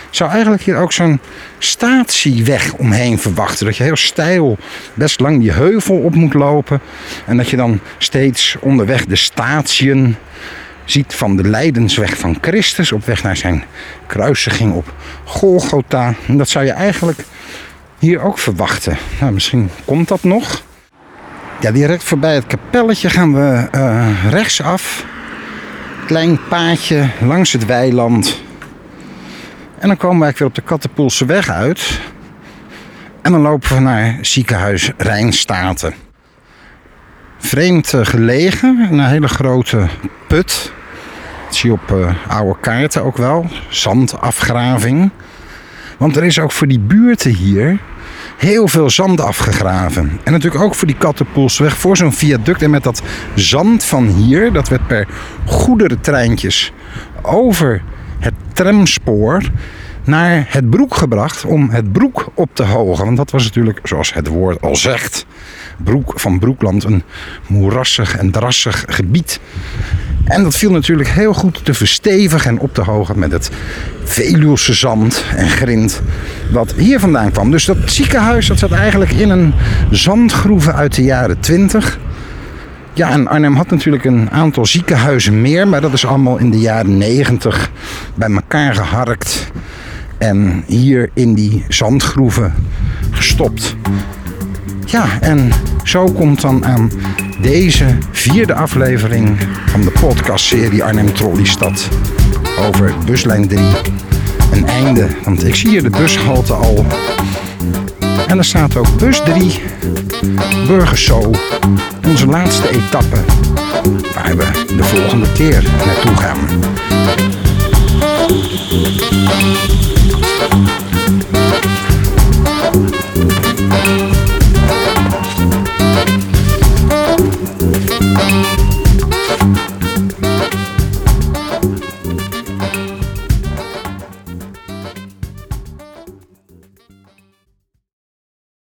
zou 0.09 0.31
eigenlijk 0.31 0.63
hier 0.63 0.77
ook 0.77 0.91
zo'n 0.91 1.19
statieweg 1.57 2.73
omheen 2.73 3.19
verwachten. 3.19 3.65
Dat 3.65 3.77
je 3.77 3.83
heel 3.83 3.95
stijl 3.95 4.57
best 4.93 5.19
lang 5.19 5.39
die 5.39 5.51
heuvel 5.51 5.97
op 5.97 6.15
moet 6.15 6.33
lopen. 6.33 6.81
En 7.25 7.38
dat 7.38 7.49
je 7.49 7.57
dan 7.57 7.79
steeds 7.97 8.55
onderweg 8.59 9.05
de 9.05 9.15
statieën 9.15 10.15
ziet 10.85 11.13
van 11.13 11.35
de 11.35 11.43
Leidensweg 11.43 12.17
van 12.17 12.38
Christus. 12.41 12.91
Op 12.91 13.05
weg 13.05 13.23
naar 13.23 13.38
zijn 13.38 13.63
kruisiging 14.07 14.73
op 14.73 14.93
Golgotha. 15.23 16.13
En 16.27 16.38
dat 16.38 16.49
zou 16.49 16.65
je 16.65 16.71
eigenlijk 16.71 17.19
hier 17.99 18.21
ook 18.21 18.38
verwachten. 18.38 18.97
Nou, 19.19 19.33
misschien 19.33 19.69
komt 19.85 20.07
dat 20.07 20.23
nog. 20.23 20.63
Ja, 21.60 21.72
direct 21.72 22.04
voorbij 22.04 22.34
het 22.34 22.48
kapelletje 22.48 23.10
gaan 23.10 23.34
we 23.34 23.68
uh, 23.76 24.30
rechtsaf. 24.30 25.06
Klein 26.06 26.39
paadje 26.50 27.10
langs 27.22 27.52
het 27.52 27.65
weiland. 27.65 28.41
En 29.80 29.88
dan 29.88 29.98
komen 29.98 30.18
we 30.18 30.24
eigenlijk 30.24 30.38
weer 30.38 30.48
op 30.48 30.56
de 30.56 30.62
Kattenpoelse 30.62 31.26
weg 31.26 31.50
uit. 31.50 32.00
En 33.22 33.32
dan 33.32 33.41
lopen 33.41 33.76
we 33.76 33.80
naar 33.80 34.18
ziekenhuis 34.22 34.91
Rijnstaten. 34.98 35.94
Vreemd 37.38 37.94
uh, 37.94 38.06
gelegen, 38.06 38.88
een 38.91 39.06
hele 39.06 39.28
grote 39.28 39.88
put. 40.28 40.72
Dat 41.46 41.56
zie 41.56 41.70
je 41.70 41.76
op 41.76 41.91
uh, 41.91 42.13
oude 42.28 42.60
kaarten 42.60 43.04
ook 43.04 43.18
wel. 43.18 43.46
Zandafgraving. 43.70 45.12
Want 45.98 46.15
er 46.15 46.24
is 46.24 46.39
ook 46.39 46.52
voor 46.52 46.68
die 46.68 46.80
buurten 46.80 47.34
hier 47.34 47.80
heel 48.38 48.67
veel 48.67 48.89
zand 48.89 49.21
afgegraven. 49.21 50.19
En 50.24 50.32
natuurlijk 50.32 50.63
ook 50.63 50.76
voor 50.76 50.88
die 50.88 50.98
Kattenpoelsweg, 50.98 51.78
voor 51.78 51.98
zo'n 51.98 52.13
viaduct. 52.13 52.62
En 52.62 52.69
met 52.69 52.84
dat 52.84 53.02
zand 53.36 53.84
van 53.84 54.08
hier, 54.08 54.54
dat 54.54 54.67
werd 54.67 54.88
per 54.88 55.08
goederentreintjes 55.45 56.71
over 57.21 57.82
het 58.19 58.34
tramspoor 58.54 59.43
naar 60.04 60.45
het 60.50 60.69
broek 60.69 60.95
gebracht 60.95 61.45
om 61.45 61.69
het 61.69 61.91
broek 61.91 62.28
op 62.34 62.50
te 62.54 62.63
hogen. 62.63 63.06
Want 63.06 63.17
dat 63.17 63.32
was 63.32 63.43
natuurlijk, 63.43 63.80
zoals 63.84 64.13
het 64.13 64.28
woord 64.28 64.62
al 64.62 64.76
zegt, 64.76 65.26
broek 65.83 66.19
van 66.19 66.39
Broekland, 66.39 66.84
een 66.84 67.03
moerassig 67.47 68.17
en 68.17 68.32
drassig 68.32 68.84
gebied. 68.88 69.39
En 70.26 70.43
dat 70.43 70.55
viel 70.55 70.71
natuurlijk 70.71 71.09
heel 71.09 71.34
goed 71.34 71.65
te 71.65 71.73
verstevigen 71.73 72.49
en 72.49 72.59
op 72.59 72.73
te 72.73 72.82
hogen 72.82 73.19
met 73.19 73.32
het 73.32 73.49
Veluwse 74.03 74.73
zand 74.73 75.23
en 75.36 75.49
grind 75.49 76.01
wat 76.51 76.73
hier 76.73 76.99
vandaan 76.99 77.32
kwam. 77.32 77.51
Dus 77.51 77.65
dat 77.65 77.78
ziekenhuis 77.86 78.47
dat 78.47 78.59
zat 78.59 78.71
eigenlijk 78.71 79.11
in 79.11 79.30
een 79.30 79.53
zandgroeven 79.91 80.76
uit 80.76 80.95
de 80.95 81.03
jaren 81.03 81.39
20. 81.39 81.99
Ja, 82.93 83.09
en 83.09 83.28
Arnhem 83.28 83.55
had 83.55 83.69
natuurlijk 83.69 84.05
een 84.05 84.32
aantal 84.32 84.65
ziekenhuizen 84.65 85.41
meer, 85.41 85.67
maar 85.67 85.82
dat 85.82 85.93
is 85.93 86.05
allemaal 86.05 86.38
in 86.38 86.51
de 86.51 86.59
jaren 86.59 86.97
90 86.97 87.71
bij 88.15 88.30
elkaar 88.30 88.76
geharkt 88.76 89.51
en 90.17 90.63
hier 90.67 91.09
in 91.13 91.34
die 91.34 91.65
zandgroeven 91.67 92.53
gestopt. 93.11 93.76
Ja, 94.86 95.19
en 95.21 95.51
zo 95.83 96.05
komt 96.05 96.41
dan 96.41 96.65
aan 96.65 96.91
deze 97.41 97.97
vierde 98.11 98.53
aflevering 98.53 99.38
van 99.65 99.81
de 99.81 99.91
podcastserie 99.91 100.83
Arnhem 100.83 101.13
Trolleystad 101.13 101.89
over 102.59 102.93
buslijn 103.05 103.47
3 103.47 103.59
een 104.51 104.67
einde. 104.67 105.07
Want 105.23 105.47
ik 105.47 105.55
zie 105.55 105.69
hier 105.69 105.83
de 105.83 105.89
bushalte 105.89 106.53
al. 106.53 106.86
En 108.27 108.38
er 108.38 108.45
staat 108.45 108.77
ook 108.77 108.97
bus 108.97 109.21
3, 109.23 109.61
Burgerso, 110.67 111.31
onze 112.07 112.27
laatste 112.27 112.69
etappe, 112.69 113.17
waar 114.15 114.38
we 114.38 114.75
de 114.77 114.83
volgende 114.83 115.31
keer 115.31 115.63
naartoe 115.86 116.15
gaan. 116.15 116.38